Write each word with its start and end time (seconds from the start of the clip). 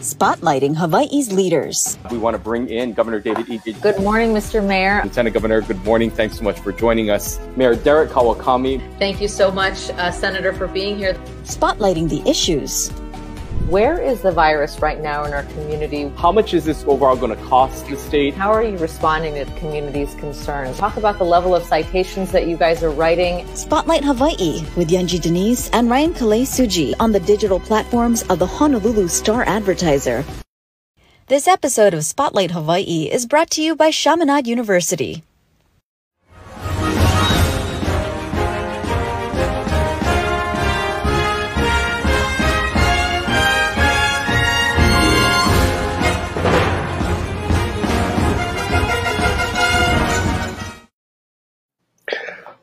spotlighting 0.00 0.76
Hawaii's 0.76 1.32
leaders. 1.32 1.98
We 2.10 2.18
want 2.18 2.34
to 2.34 2.38
bring 2.38 2.68
in 2.68 2.92
Governor 2.92 3.20
David 3.20 3.46
Ige. 3.46 3.80
Good 3.80 4.00
morning, 4.00 4.34
Mr. 4.34 4.64
Mayor. 4.66 5.02
Lieutenant 5.04 5.34
Governor, 5.34 5.60
good 5.60 5.82
morning. 5.84 6.10
Thanks 6.10 6.38
so 6.38 6.42
much 6.42 6.58
for 6.60 6.72
joining 6.72 7.10
us. 7.10 7.38
Mayor 7.56 7.74
Derek 7.74 8.10
Kawakami. 8.10 8.80
Thank 8.98 9.20
you 9.20 9.28
so 9.28 9.50
much, 9.50 9.90
uh, 9.90 10.10
Senator, 10.10 10.52
for 10.52 10.66
being 10.66 10.96
here. 10.96 11.14
Spotlighting 11.44 12.08
the 12.08 12.28
issues. 12.28 12.90
Where 13.70 14.00
is 14.00 14.22
the 14.22 14.32
virus 14.32 14.80
right 14.80 15.00
now 15.00 15.22
in 15.22 15.32
our 15.32 15.44
community? 15.44 16.10
How 16.16 16.32
much 16.32 16.54
is 16.54 16.64
this 16.64 16.82
overall 16.88 17.14
going 17.14 17.36
to 17.38 17.44
cost 17.44 17.86
the 17.86 17.96
state? 17.96 18.34
How 18.34 18.50
are 18.50 18.64
you 18.64 18.76
responding 18.78 19.34
to 19.34 19.44
the 19.44 19.60
community's 19.60 20.12
concerns? 20.16 20.76
Talk 20.76 20.96
about 20.96 21.18
the 21.18 21.24
level 21.24 21.54
of 21.54 21.62
citations 21.62 22.32
that 22.32 22.48
you 22.48 22.56
guys 22.56 22.82
are 22.82 22.90
writing. 22.90 23.46
Spotlight 23.54 24.02
Hawaii 24.02 24.64
with 24.76 24.90
Yunji 24.90 25.20
de 25.20 25.30
Nies 25.30 25.70
and 25.72 25.88
Ryan 25.88 26.12
Kalei 26.14 26.42
Tsuji 26.42 26.94
on 26.98 27.12
the 27.12 27.20
digital 27.20 27.60
platforms 27.60 28.24
of 28.24 28.40
the 28.40 28.46
Honolulu 28.46 29.06
Star 29.06 29.44
Advertiser. 29.44 30.24
This 31.28 31.46
episode 31.46 31.94
of 31.94 32.04
Spotlight 32.04 32.50
Hawaii 32.50 33.08
is 33.08 33.24
brought 33.24 33.50
to 33.50 33.62
you 33.62 33.76
by 33.76 33.92
Chaminade 33.92 34.48
University. 34.48 35.22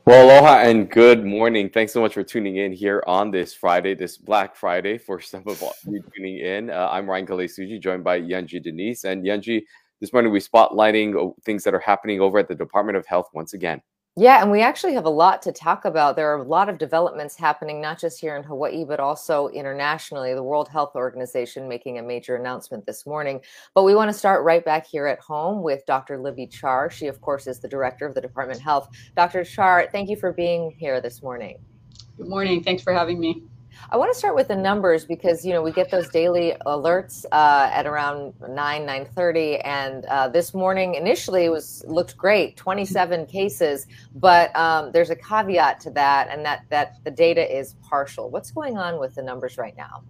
Well, 0.08 0.24
aloha 0.24 0.60
and 0.60 0.90
good 0.90 1.26
morning. 1.26 1.68
Thanks 1.68 1.92
so 1.92 2.00
much 2.00 2.14
for 2.14 2.22
tuning 2.22 2.56
in 2.56 2.72
here 2.72 3.04
on 3.06 3.30
this 3.30 3.52
Friday, 3.52 3.94
this 3.94 4.16
Black 4.16 4.56
Friday 4.56 4.96
for 4.96 5.20
some 5.20 5.42
of 5.46 5.62
you 5.86 6.02
tuning 6.16 6.38
in. 6.38 6.70
Uh, 6.70 6.88
I'm 6.90 7.06
Ryan 7.10 7.26
Kalei 7.26 7.44
Tsuji, 7.44 7.78
joined 7.78 8.04
by 8.04 8.18
Yunji 8.18 8.62
de 8.62 8.72
Nies. 8.72 9.04
And 9.04 9.22
Yunji, 9.22 9.64
this 10.00 10.14
morning 10.14 10.32
we're 10.32 10.38
spotlighting 10.38 11.34
things 11.44 11.62
that 11.64 11.74
are 11.74 11.78
happening 11.78 12.22
over 12.22 12.38
at 12.38 12.48
the 12.48 12.54
Department 12.54 12.96
of 12.96 13.04
Health 13.04 13.28
once 13.34 13.52
again. 13.52 13.82
Yeah, 14.20 14.42
and 14.42 14.50
we 14.50 14.62
actually 14.62 14.94
have 14.94 15.04
a 15.04 15.10
lot 15.10 15.42
to 15.42 15.52
talk 15.52 15.84
about. 15.84 16.16
There 16.16 16.28
are 16.34 16.40
a 16.40 16.42
lot 16.42 16.68
of 16.68 16.76
developments 16.76 17.36
happening, 17.36 17.80
not 17.80 18.00
just 18.00 18.20
here 18.20 18.36
in 18.36 18.42
Hawaii, 18.42 18.84
but 18.84 18.98
also 18.98 19.46
internationally. 19.50 20.34
The 20.34 20.42
World 20.42 20.68
Health 20.68 20.96
Organization 20.96 21.68
making 21.68 21.98
a 21.98 22.02
major 22.02 22.34
announcement 22.34 22.84
this 22.84 23.06
morning. 23.06 23.40
But 23.74 23.84
we 23.84 23.94
want 23.94 24.08
to 24.08 24.18
start 24.18 24.42
right 24.42 24.64
back 24.64 24.84
here 24.88 25.06
at 25.06 25.20
home 25.20 25.62
with 25.62 25.86
Dr. 25.86 26.18
Libby 26.18 26.48
Char. 26.48 26.90
She, 26.90 27.06
of 27.06 27.20
course, 27.20 27.46
is 27.46 27.60
the 27.60 27.68
director 27.68 28.06
of 28.06 28.14
the 28.16 28.20
Department 28.20 28.58
of 28.58 28.64
Health. 28.64 28.88
Dr. 29.14 29.44
Char, 29.44 29.88
thank 29.92 30.10
you 30.10 30.16
for 30.16 30.32
being 30.32 30.74
here 30.76 31.00
this 31.00 31.22
morning. 31.22 31.60
Good 32.16 32.28
morning. 32.28 32.64
Thanks 32.64 32.82
for 32.82 32.92
having 32.92 33.20
me. 33.20 33.44
I 33.90 33.96
want 33.96 34.12
to 34.12 34.18
start 34.18 34.34
with 34.34 34.48
the 34.48 34.56
numbers 34.56 35.04
because 35.06 35.46
you 35.46 35.52
know 35.52 35.62
we 35.62 35.72
get 35.72 35.90
those 35.90 36.08
daily 36.08 36.54
alerts 36.66 37.24
uh, 37.32 37.70
at 37.72 37.86
around 37.86 38.34
nine 38.48 38.84
nine 38.84 39.06
thirty, 39.16 39.56
and 39.60 40.04
uh, 40.06 40.28
this 40.28 40.52
morning 40.52 40.94
initially 40.94 41.44
it 41.44 41.50
was 41.50 41.84
looked 41.86 42.16
great, 42.16 42.56
twenty 42.56 42.84
seven 42.84 43.24
cases, 43.24 43.86
but 44.14 44.54
um, 44.54 44.92
there's 44.92 45.10
a 45.10 45.16
caveat 45.16 45.80
to 45.80 45.90
that, 45.90 46.28
and 46.28 46.44
that 46.44 46.64
that 46.68 47.02
the 47.04 47.10
data 47.10 47.56
is 47.56 47.76
partial. 47.82 48.30
What's 48.30 48.50
going 48.50 48.76
on 48.76 48.98
with 49.00 49.14
the 49.14 49.22
numbers 49.22 49.56
right 49.56 49.76
now? 49.76 50.02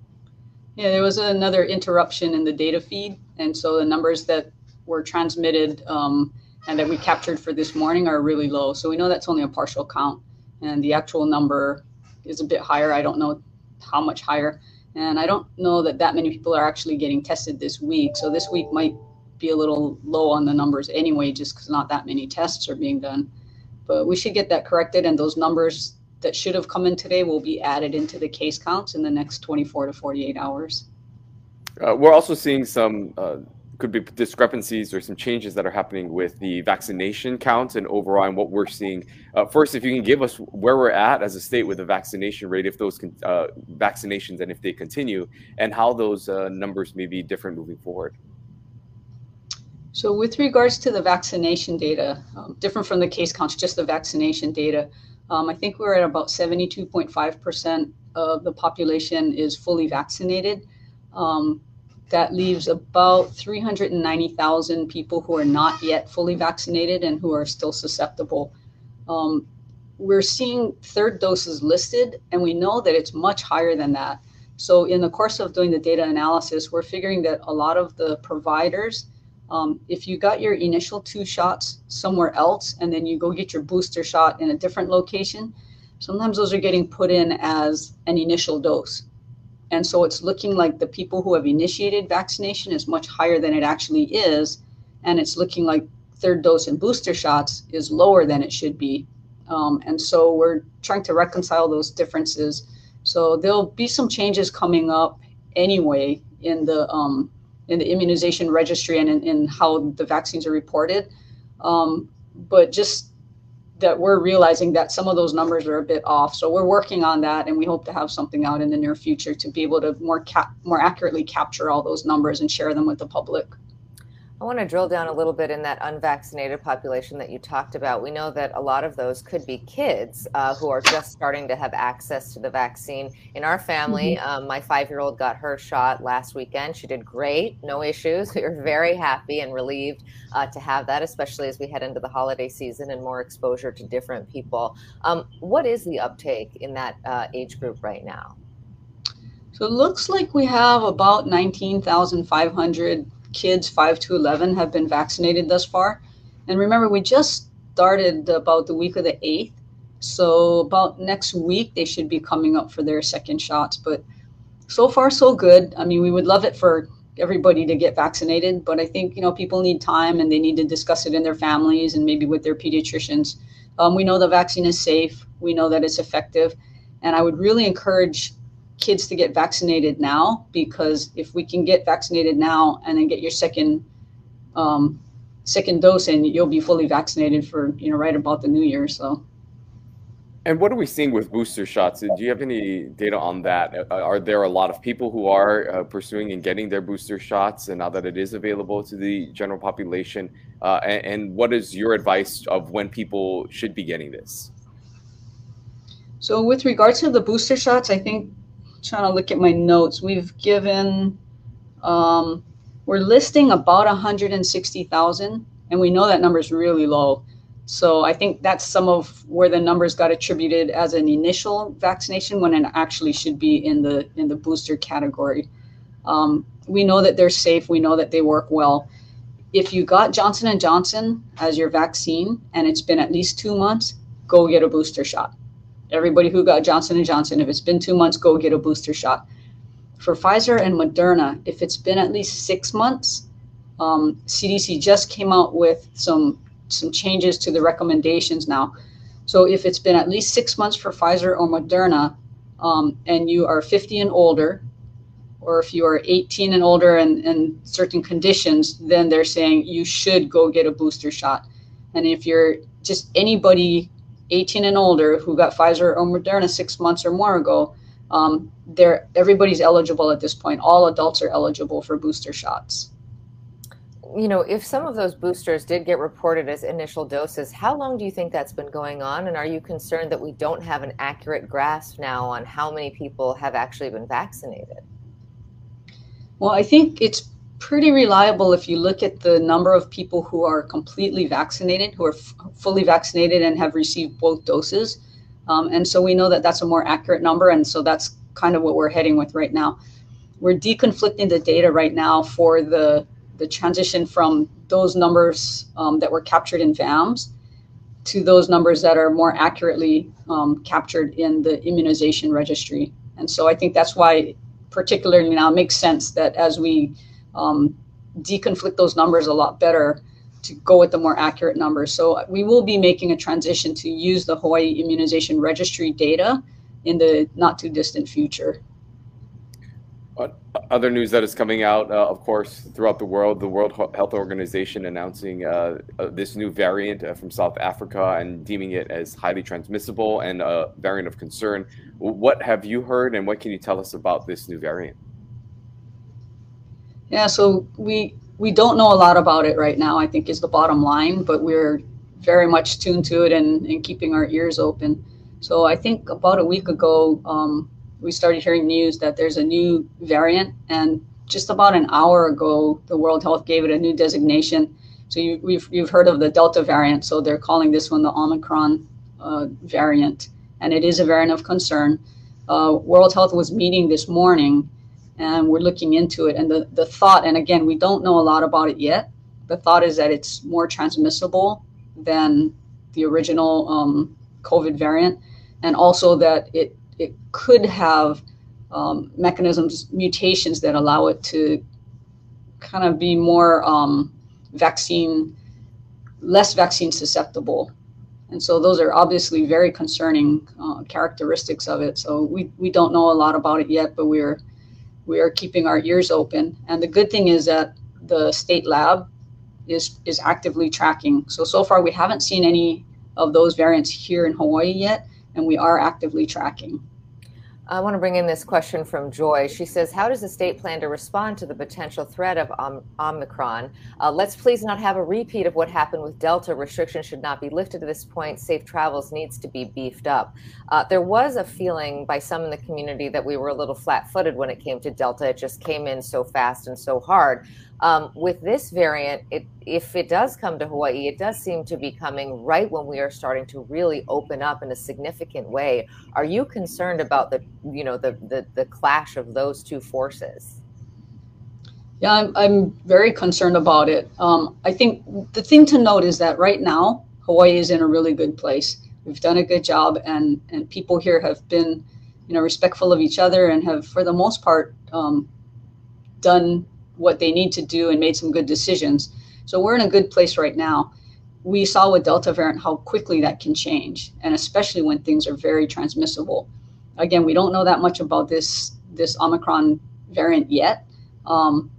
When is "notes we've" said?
209.53-210.37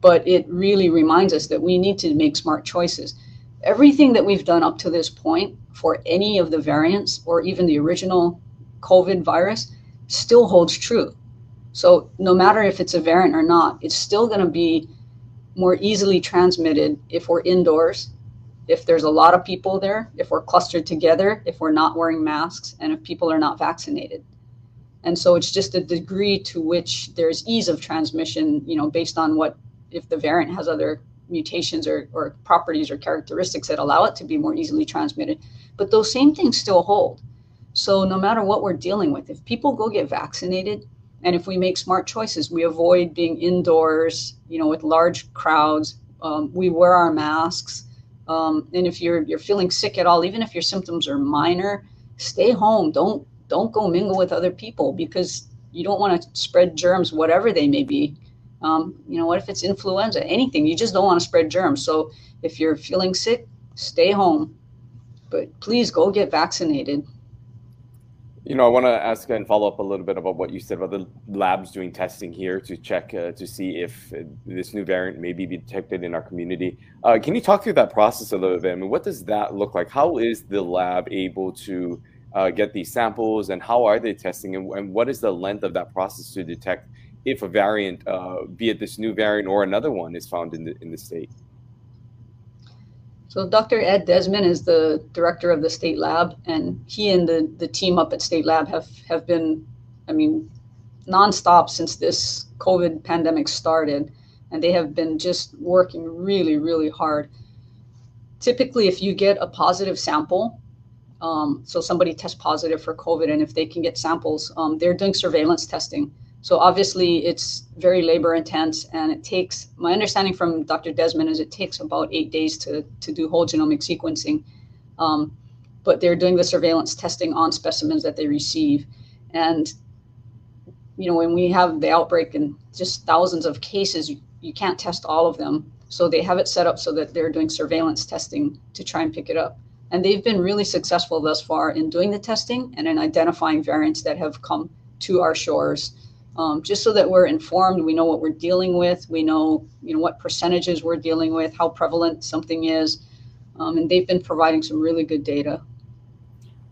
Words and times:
but 0.00 0.26
it 0.26 0.46
really 0.48 0.88
reminds 0.88 1.32
us 1.32 1.48
that 1.48 1.60
we 1.60 1.76
need 1.76 1.98
to 1.98 2.14
make 2.14 2.36
smart 2.36 2.64
choices. 2.64 3.14
Everything 3.62 4.12
that 4.12 4.24
we've 4.24 4.44
done 4.44 4.62
up 4.62 4.78
to 4.78 4.90
this 4.90 5.10
point 5.10 5.58
for 5.72 5.98
any 6.06 6.38
of 6.38 6.50
the 6.50 6.58
variants 6.58 7.20
or 7.26 7.42
even 7.42 7.66
the 7.66 7.78
original 7.78 8.40
COVID 8.80 9.22
virus 9.22 9.72
still 10.06 10.48
holds 10.48 10.76
true. 10.76 11.14
So 11.72 12.10
no 12.18 12.34
matter 12.34 12.62
if 12.62 12.80
it's 12.80 12.94
a 12.94 13.00
variant 13.00 13.34
or 13.34 13.42
not, 13.42 13.78
it's 13.80 13.94
still 13.94 14.26
going 14.26 14.40
to 14.40 14.46
be 14.46 14.88
more 15.54 15.76
easily 15.80 16.20
transmitted 16.20 16.98
if 17.08 17.28
we're 17.28 17.42
indoors, 17.42 18.10
if 18.68 18.86
there's 18.86 19.02
a 19.02 19.10
lot 19.10 19.34
of 19.34 19.44
people 19.44 19.80
there, 19.80 20.10
if 20.16 20.30
we're 20.30 20.42
clustered 20.42 20.86
together, 20.86 21.42
if 21.44 21.60
we're 21.60 21.72
not 21.72 21.96
wearing 21.96 22.22
masks, 22.22 22.76
and 22.80 22.92
if 22.92 23.02
people 23.02 23.30
are 23.30 23.38
not 23.38 23.58
vaccinated. 23.58 24.24
And 25.02 25.18
so 25.18 25.34
it's 25.34 25.50
just 25.50 25.74
a 25.74 25.80
degree 25.80 26.38
to 26.40 26.60
which 26.60 27.14
there's 27.14 27.46
ease 27.48 27.68
of 27.68 27.80
transmission, 27.80 28.62
you 28.66 28.76
know, 28.76 28.90
based 28.90 29.18
on 29.18 29.36
what 29.36 29.56
if 29.90 30.08
the 30.08 30.16
variant 30.16 30.54
has 30.54 30.68
other 30.68 31.00
mutations 31.28 31.86
or, 31.86 32.08
or 32.12 32.36
properties 32.44 32.90
or 32.90 32.98
characteristics 32.98 33.68
that 33.68 33.78
allow 33.78 34.04
it 34.04 34.14
to 34.16 34.24
be 34.24 34.36
more 34.36 34.54
easily 34.54 34.84
transmitted. 34.84 35.38
But 35.76 35.90
those 35.90 36.12
same 36.12 36.34
things 36.34 36.58
still 36.58 36.82
hold. 36.82 37.22
So 37.72 38.04
no 38.04 38.18
matter 38.18 38.42
what 38.42 38.62
we're 38.62 38.74
dealing 38.74 39.12
with, 39.12 39.30
if 39.30 39.44
people 39.44 39.72
go 39.72 39.88
get 39.88 40.08
vaccinated, 40.08 40.86
and 41.22 41.36
if 41.36 41.46
we 41.46 41.56
make 41.58 41.76
smart 41.76 42.06
choices, 42.06 42.50
we 42.50 42.62
avoid 42.62 43.14
being 43.14 43.40
indoors, 43.40 44.34
you 44.48 44.58
know, 44.58 44.66
with 44.68 44.82
large 44.82 45.32
crowds. 45.34 45.96
Um, 46.22 46.52
we 46.52 46.68
wear 46.70 46.92
our 46.94 47.12
masks, 47.12 47.84
um, 48.28 48.68
and 48.72 48.86
if 48.86 49.00
you're 49.00 49.22
you're 49.22 49.38
feeling 49.38 49.70
sick 49.70 49.98
at 49.98 50.06
all, 50.06 50.24
even 50.24 50.42
if 50.42 50.54
your 50.54 50.62
symptoms 50.62 51.08
are 51.08 51.18
minor, 51.18 51.84
stay 52.16 52.52
home. 52.52 52.92
Don't 52.92 53.26
don't 53.48 53.72
go 53.72 53.88
mingle 53.88 54.16
with 54.16 54.32
other 54.32 54.50
people 54.50 54.92
because 54.92 55.48
you 55.72 55.84
don't 55.84 56.00
want 56.00 56.22
to 56.22 56.28
spread 56.32 56.76
germs, 56.76 57.12
whatever 57.12 57.52
they 57.52 57.68
may 57.68 57.84
be. 57.84 58.16
Um, 58.62 59.02
you 59.08 59.18
know, 59.18 59.26
what 59.26 59.38
if 59.38 59.48
it's 59.48 59.64
influenza? 59.64 60.24
Anything. 60.24 60.66
You 60.66 60.76
just 60.76 60.92
don't 60.92 61.04
want 61.04 61.20
to 61.20 61.26
spread 61.26 61.50
germs. 61.50 61.84
So 61.84 62.10
if 62.42 62.60
you're 62.60 62.76
feeling 62.76 63.14
sick, 63.14 63.46
stay 63.74 64.10
home. 64.12 64.56
But 65.30 65.58
please 65.60 65.90
go 65.90 66.10
get 66.10 66.30
vaccinated. 66.30 67.06
You 68.44 68.54
know, 68.54 68.64
I 68.64 68.68
want 68.68 68.86
to 68.86 68.90
ask 68.90 69.28
and 69.28 69.46
follow 69.46 69.68
up 69.68 69.80
a 69.80 69.82
little 69.82 70.04
bit 70.04 70.16
about 70.16 70.36
what 70.36 70.50
you 70.50 70.60
said 70.60 70.78
about 70.78 70.92
the 70.92 71.06
labs 71.28 71.70
doing 71.72 71.92
testing 71.92 72.32
here 72.32 72.58
to 72.60 72.76
check 72.78 73.12
uh, 73.12 73.32
to 73.32 73.46
see 73.46 73.76
if 73.76 74.12
uh, 74.14 74.22
this 74.46 74.72
new 74.72 74.82
variant 74.82 75.18
may 75.18 75.34
be 75.34 75.44
detected 75.44 76.02
in 76.02 76.14
our 76.14 76.22
community. 76.22 76.78
Uh, 77.04 77.18
can 77.22 77.34
you 77.34 77.42
talk 77.42 77.62
through 77.62 77.74
that 77.74 77.92
process 77.92 78.32
a 78.32 78.38
little 78.38 78.58
bit? 78.58 78.72
I 78.72 78.74
mean, 78.76 78.88
what 78.88 79.02
does 79.02 79.24
that 79.26 79.54
look 79.54 79.74
like? 79.74 79.90
How 79.90 80.16
is 80.16 80.44
the 80.44 80.62
lab 80.62 81.06
able 81.12 81.52
to 81.52 82.02
uh, 82.32 82.48
get 82.48 82.72
these 82.72 82.90
samples, 82.90 83.50
and 83.50 83.62
how 83.62 83.84
are 83.84 83.98
they 83.98 84.14
testing, 84.14 84.56
and, 84.56 84.72
and, 84.72 84.94
what 84.94 85.08
is 85.08 85.20
the 85.20 85.30
length 85.30 85.64
of 85.64 85.74
that 85.74 85.92
process 85.92 86.32
to 86.32 86.44
detect 86.44 86.88
if 87.24 87.42
a 87.42 87.48
variant, 87.48 88.06
uh, 88.06 88.44
be 88.56 88.70
it 88.70 88.78
this 88.78 88.98
new 88.98 89.12
variant 89.12 89.48
or 89.48 89.64
another 89.64 89.90
one, 89.90 90.14
is 90.14 90.26
found 90.26 90.54
in 90.54 90.64
the 90.64 90.74
in 90.80 90.90
the 90.90 90.96
state? 90.96 91.30
So 93.30 93.48
Dr. 93.48 93.80
Ed 93.80 94.06
Desmond 94.06 94.44
is 94.44 94.64
the 94.64 95.04
director 95.12 95.52
of 95.52 95.62
the 95.62 95.70
state 95.70 95.96
lab, 95.96 96.34
and 96.46 96.84
he 96.88 97.10
and 97.10 97.28
the, 97.28 97.48
the 97.58 97.68
team 97.68 97.96
up 97.96 98.12
at 98.12 98.20
state 98.20 98.44
lab 98.44 98.66
have, 98.66 98.88
have 99.08 99.24
been, 99.24 99.64
I 100.08 100.12
mean, 100.12 100.50
nonstop 101.06 101.70
since 101.70 101.94
this 101.94 102.46
COVID 102.58 103.04
pandemic 103.04 103.46
started. 103.46 104.10
And 104.50 104.60
they 104.60 104.72
have 104.72 104.96
been 104.96 105.16
just 105.16 105.54
working 105.60 106.04
really, 106.04 106.56
really 106.58 106.88
hard. 106.88 107.30
Typically, 108.40 108.88
if 108.88 109.00
you 109.00 109.14
get 109.14 109.38
a 109.40 109.46
positive 109.46 109.96
sample, 109.96 110.58
um, 111.22 111.62
so 111.64 111.80
somebody 111.80 112.12
tests 112.12 112.36
positive 112.36 112.82
for 112.82 112.96
COVID, 112.96 113.30
and 113.30 113.40
if 113.40 113.54
they 113.54 113.64
can 113.64 113.80
get 113.80 113.96
samples, 113.96 114.52
um, 114.56 114.76
they're 114.76 114.92
doing 114.92 115.14
surveillance 115.14 115.66
testing. 115.66 116.12
So 116.42 116.58
obviously 116.58 117.26
it's 117.26 117.64
very 117.76 118.02
labor 118.02 118.34
intense 118.34 118.86
and 118.92 119.12
it 119.12 119.22
takes, 119.22 119.68
my 119.76 119.92
understanding 119.92 120.34
from 120.34 120.64
Dr. 120.64 120.92
Desmond 120.92 121.28
is 121.28 121.38
it 121.38 121.50
takes 121.50 121.80
about 121.80 122.08
eight 122.12 122.30
days 122.30 122.56
to, 122.58 122.82
to 123.00 123.12
do 123.12 123.28
whole 123.28 123.46
genomic 123.46 123.80
sequencing. 123.80 124.42
Um, 124.98 125.36
but 125.84 126.00
they're 126.00 126.16
doing 126.16 126.36
the 126.36 126.44
surveillance 126.44 126.94
testing 126.94 127.32
on 127.34 127.52
specimens 127.52 128.02
that 128.02 128.16
they 128.16 128.26
receive. 128.26 128.86
And, 129.32 129.72
you 130.96 131.10
know, 131.10 131.16
when 131.16 131.34
we 131.34 131.50
have 131.50 131.80
the 131.80 131.90
outbreak 131.90 132.34
and 132.34 132.54
just 132.74 133.06
thousands 133.06 133.44
of 133.44 133.60
cases, 133.60 134.08
you, 134.10 134.20
you 134.40 134.52
can't 134.52 134.78
test 134.78 135.04
all 135.04 135.26
of 135.26 135.36
them. 135.36 135.70
So 135.88 136.08
they 136.08 136.22
have 136.22 136.38
it 136.38 136.48
set 136.48 136.66
up 136.66 136.78
so 136.78 136.92
that 136.92 137.12
they're 137.12 137.32
doing 137.32 137.48
surveillance 137.48 138.06
testing 138.06 138.58
to 138.74 138.84
try 138.84 139.02
and 139.02 139.12
pick 139.12 139.28
it 139.28 139.36
up. 139.36 139.58
And 139.90 140.04
they've 140.04 140.22
been 140.22 140.40
really 140.40 140.64
successful 140.64 141.20
thus 141.20 141.42
far 141.42 141.70
in 141.70 141.90
doing 141.90 142.10
the 142.10 142.18
testing 142.18 142.72
and 142.76 142.86
in 142.86 142.98
identifying 142.98 143.62
variants 143.62 144.02
that 144.02 144.16
have 144.18 144.40
come 144.40 144.70
to 145.00 145.20
our 145.20 145.34
shores 145.34 145.92
um, 146.40 146.62
just 146.62 146.82
so 146.82 146.90
that 146.94 147.08
we're 147.08 147.26
informed. 147.26 147.84
We 147.84 147.92
know 147.92 148.06
what 148.06 148.22
we're 148.22 148.30
dealing 148.30 148.78
with. 148.78 149.08
We 149.10 149.22
know, 149.22 149.68
you 149.82 149.92
know, 149.92 150.00
what 150.00 150.18
percentages 150.18 150.82
we're 150.82 150.96
dealing 150.96 151.34
with, 151.34 151.54
how 151.54 151.68
prevalent 151.68 152.24
something 152.24 152.64
is, 152.64 153.04
um, 153.56 153.76
and 153.76 153.90
they've 153.90 154.06
been 154.06 154.22
providing 154.22 154.62
some 154.62 154.80
really 154.80 155.04
good 155.04 155.22
data. 155.22 155.60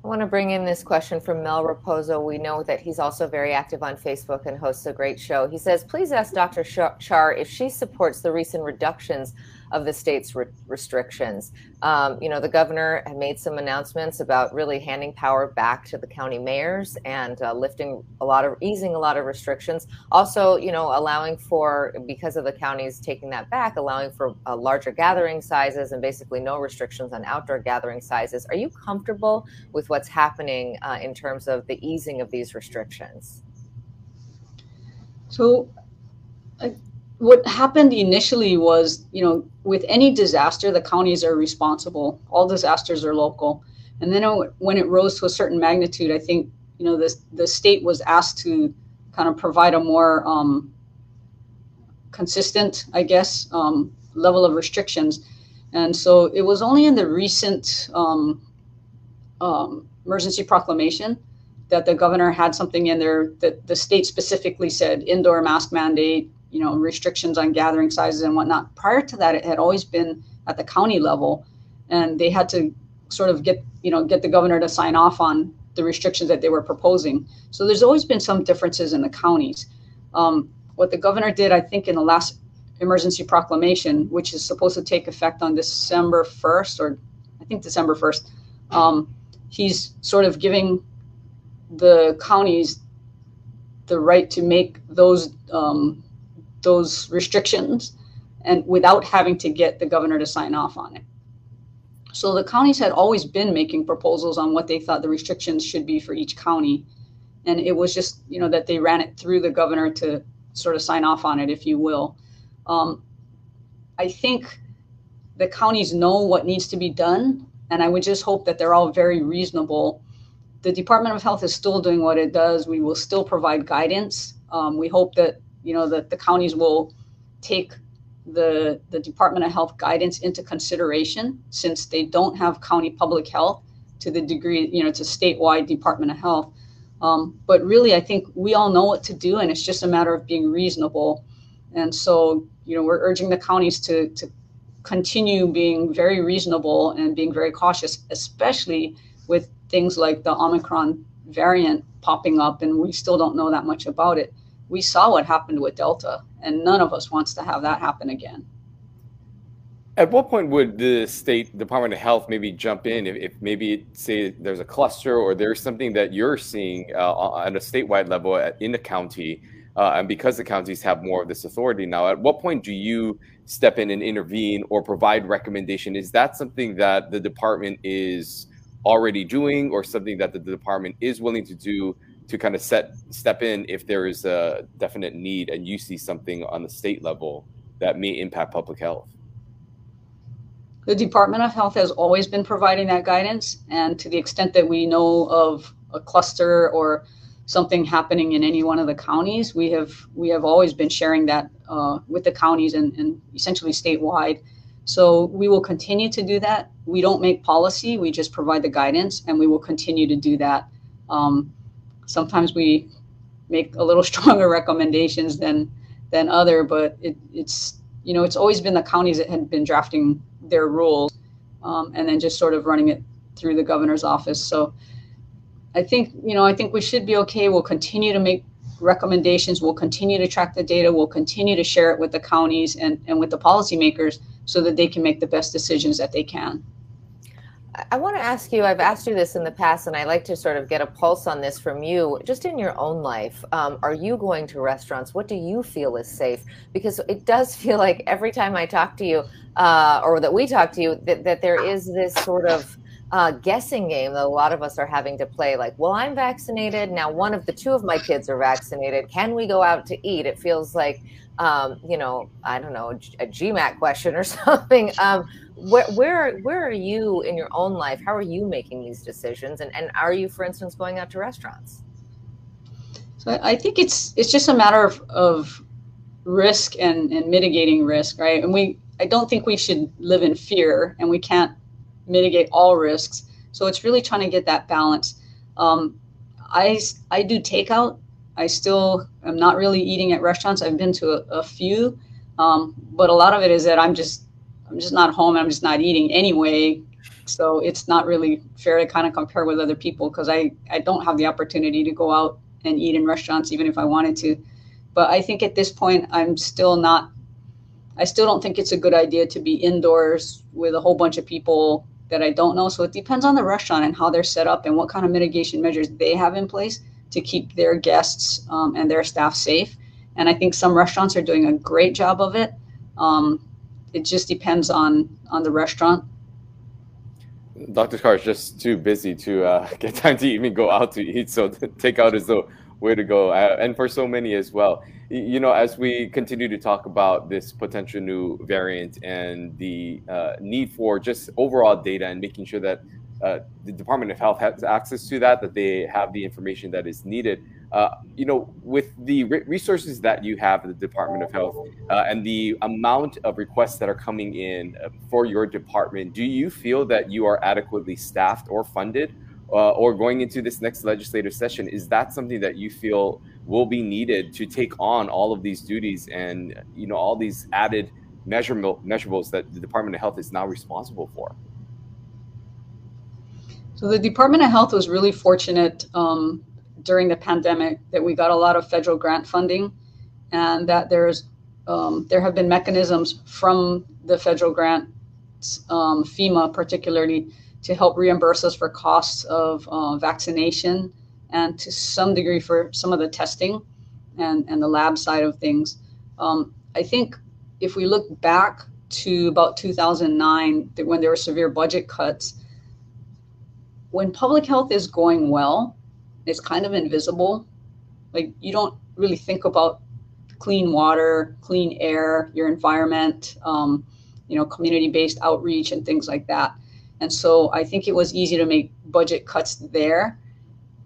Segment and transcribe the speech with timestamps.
[0.03, 2.25] I want to bring in this question from Mel Raposo.
[2.25, 5.47] We know that he's also very active on Facebook and hosts a great show.
[5.47, 6.65] He says, please ask Dr.
[6.99, 9.35] Char if she supports the recent reductions
[9.73, 11.53] of the state's re- restrictions.
[11.83, 15.99] Um, you know, the governor had made some announcements about really handing power back to
[15.99, 19.87] the county mayors and uh, lifting a lot of, easing a lot of restrictions.
[20.11, 24.57] Also, you know, allowing for, because of the counties taking that back, allowing for uh,
[24.57, 28.47] larger gathering sizes and basically no restrictions on outdoor gathering sizes.
[28.47, 33.43] Are you comfortable with what's happening uh, in terms of the easing of these restrictions?
[35.29, 35.69] So,
[37.19, 42.21] what happened initially was, you know, with any disaster, the counties are responsible.
[42.31, 43.63] All disasters are local.
[44.01, 44.23] And then
[44.59, 46.49] when it rose to a certain magnitude, I think,
[46.79, 48.73] you know, the, the state was asked to
[49.13, 50.73] kind of provide a more um,
[52.13, 55.27] consistent, I guess, um, level of restrictions.
[55.73, 58.43] And so it was only in the recent um,
[59.41, 61.19] um emergency proclamation
[61.69, 66.31] that the governor had something in there that the state specifically said indoor mask mandate,
[66.51, 68.75] you know, restrictions on gathering sizes and whatnot.
[68.75, 71.45] Prior to that, it had always been at the county level,
[71.91, 72.75] and they had to
[73.09, 76.41] sort of get, you know, get the governor to sign off on the restrictions that
[76.41, 77.27] they were proposing.
[77.51, 79.67] So there's always been some differences in the counties.
[80.15, 82.39] Um, what the governor did, I think, in the last
[82.81, 86.99] emergency proclamation, which is supposed to take effect on December 1st, or
[87.41, 88.31] I think December 1st,
[88.71, 89.15] um,
[89.49, 90.83] he's sort of giving
[91.71, 92.81] the counties
[93.87, 96.03] the right to make those um,
[96.63, 97.93] those restrictions
[98.45, 101.03] and without having to get the governor to sign off on it.
[102.13, 105.87] So the counties had always been making proposals on what they thought the restrictions should
[105.87, 106.85] be for each county.
[107.47, 110.23] And it was just, you know, that they ran it through the governor to
[110.53, 112.17] sort of sign off on it, if you will.
[112.67, 113.03] Um,
[113.99, 114.59] I think
[115.37, 117.47] the counties know what needs to be done.
[117.71, 120.03] And I would just hope that they're all very reasonable.
[120.63, 122.67] The Department of Health is still doing what it does.
[122.67, 124.35] We will still provide guidance.
[124.51, 126.95] Um, we hope that you know, that the counties will
[127.43, 127.75] take
[128.25, 133.63] the, the Department of Health guidance into consideration since they don't have county public health
[134.01, 136.55] to the degree, you know, it's a statewide Department of Health.
[137.03, 139.87] Um, but really, I think we all know what to do, and it's just a
[139.87, 141.23] matter of being reasonable.
[141.75, 144.31] And so, you know, we're urging the counties to, to
[144.85, 148.97] continue being very reasonable and being very cautious, especially
[149.27, 153.85] with things like the Omicron variant popping up and we still don't know that much
[153.85, 154.33] about it.
[154.69, 158.11] We saw what happened with Delta, and none of us wants to have that happen
[158.11, 158.47] again.
[159.97, 163.87] At what point would the state Department of Health maybe jump in if, if maybe
[163.93, 168.37] say there's a cluster or there's something that you're seeing uh, at a statewide level
[168.37, 169.43] at, in the county,
[169.77, 172.73] uh, and because the counties have more of this authority now, at what point do
[172.73, 175.97] you step in and intervene or provide recommendation?
[175.97, 178.47] Is that something that the department is
[178.85, 181.97] already doing, or something that the department is willing to do
[182.29, 185.97] to kind of set step in if there is a definite need and you see
[185.97, 187.47] something on the state level
[187.79, 189.09] that may impact public health?
[190.87, 194.67] The Department of Health has always been providing that guidance, and to the extent that
[194.67, 197.05] we know of a cluster or
[197.45, 201.27] something happening in any one of the counties, we have we have always been sharing
[201.27, 204.41] that uh, with the counties and, and essentially statewide.
[204.85, 206.71] So we will continue to do that.
[206.87, 210.39] We don't make policy; we just provide the guidance, and we will continue to do
[210.39, 210.69] that.
[211.11, 211.53] Um,
[212.09, 212.89] sometimes we
[213.49, 215.71] make a little stronger recommendations than
[216.11, 219.63] than other, but it, it's you know it's always been the counties that had been
[219.63, 221.13] drafting their rules
[221.63, 223.03] um, and then just sort of running it
[223.37, 224.43] through the governor's office.
[224.43, 224.75] So
[225.75, 227.49] I think, you know, I think we should be okay.
[227.49, 228.45] We'll continue to make
[228.81, 229.61] recommendations.
[229.61, 230.93] We'll continue to track the data.
[230.93, 234.77] We'll continue to share it with the counties and, and with the policymakers so that
[234.77, 236.65] they can make the best decisions that they can.
[237.91, 240.25] I want to ask you, I've asked you this in the past, and I like
[240.25, 242.19] to sort of get a pulse on this from you.
[242.25, 245.15] Just in your own life, um, are you going to restaurants?
[245.15, 246.43] What do you feel is safe?
[246.73, 249.23] Because it does feel like every time I talk to you,
[249.57, 252.77] uh, or that we talk to you, that, that there is this sort of
[253.13, 255.57] uh, guessing game that a lot of us are having to play.
[255.57, 256.91] Like, well, I'm vaccinated.
[256.91, 259.09] Now, one of the two of my kids are vaccinated.
[259.09, 260.27] Can we go out to eat?
[260.27, 261.01] It feels like,
[261.39, 264.93] um, you know, I don't know, a GMAT question or something.
[264.99, 265.29] Um,
[265.61, 268.01] where where where are you in your own life?
[268.05, 269.61] How are you making these decisions?
[269.61, 271.83] And and are you, for instance, going out to restaurants?
[273.19, 275.63] So I think it's it's just a matter of, of
[276.25, 278.43] risk and, and mitigating risk, right?
[278.43, 281.53] And we I don't think we should live in fear, and we can't
[282.07, 283.25] mitigate all risks.
[283.53, 285.21] So it's really trying to get that balance.
[285.57, 285.99] Um,
[286.51, 286.81] I
[287.11, 287.99] I do takeout.
[288.37, 290.63] I still am not really eating at restaurants.
[290.63, 291.99] I've been to a, a few,
[292.39, 294.28] um, but a lot of it is that I'm just
[294.71, 295.37] I'm just not home.
[295.37, 296.83] I'm just not eating anyway.
[297.25, 300.79] So it's not really fair to kind of compare with other people because I, I
[300.79, 304.17] don't have the opportunity to go out and eat in restaurants even if I wanted
[304.19, 304.37] to.
[304.95, 307.11] But I think at this point, I'm still not,
[307.97, 311.19] I still don't think it's a good idea to be indoors with a whole bunch
[311.19, 312.69] of people that I don't know.
[312.69, 315.13] So it depends on the restaurant and how they're set up and what kind of
[315.13, 319.77] mitigation measures they have in place to keep their guests um, and their staff safe.
[320.17, 322.53] And I think some restaurants are doing a great job of it.
[322.97, 323.48] Um,
[323.93, 326.05] it just depends on on the restaurant.
[327.73, 327.99] Dr.
[327.99, 331.31] Char is just too busy to uh, get time to even go out to eat,
[331.31, 332.43] so takeout is the
[332.81, 334.85] way to go, uh, and for so many as well.
[335.11, 340.35] You know, as we continue to talk about this potential new variant and the uh,
[340.41, 342.83] need for just overall data and making sure that
[343.23, 346.87] uh, the Department of Health has access to that, that they have the information that
[346.87, 347.43] is needed.
[347.71, 351.69] Uh, you know, with the re- resources that you have at the Department of Health
[351.91, 356.25] uh, and the amount of requests that are coming in uh, for your department, do
[356.25, 359.15] you feel that you are adequately staffed or funded?
[359.51, 363.65] Uh, or going into this next legislative session, is that something that you feel will
[363.65, 367.91] be needed to take on all of these duties and you know all these added
[368.27, 371.35] measurable measurables that the Department of Health is now responsible for?
[373.75, 376.45] So the Department of Health was really fortunate um,
[376.89, 379.71] during the pandemic that we got a lot of federal grant funding
[380.33, 381.25] and that there's
[381.67, 384.89] um, there have been mechanisms from the federal grant
[385.69, 387.31] um, FEMA particularly
[387.63, 390.91] to help reimburse us for costs of uh, vaccination
[391.31, 393.61] and to some degree for some of the testing
[394.17, 395.77] and, and the lab side of things.
[396.19, 397.17] Um, I think
[397.61, 398.63] if we look back
[399.05, 402.35] to about 2009, when there were severe budget cuts,
[403.91, 405.77] when public health is going well,
[406.29, 407.47] it's kind of invisible.
[408.13, 409.81] Like you don't really think about
[410.39, 413.85] clean water, clean air, your environment, um,
[414.29, 416.55] you know, community-based outreach and things like that.
[417.01, 420.19] And so I think it was easy to make budget cuts there.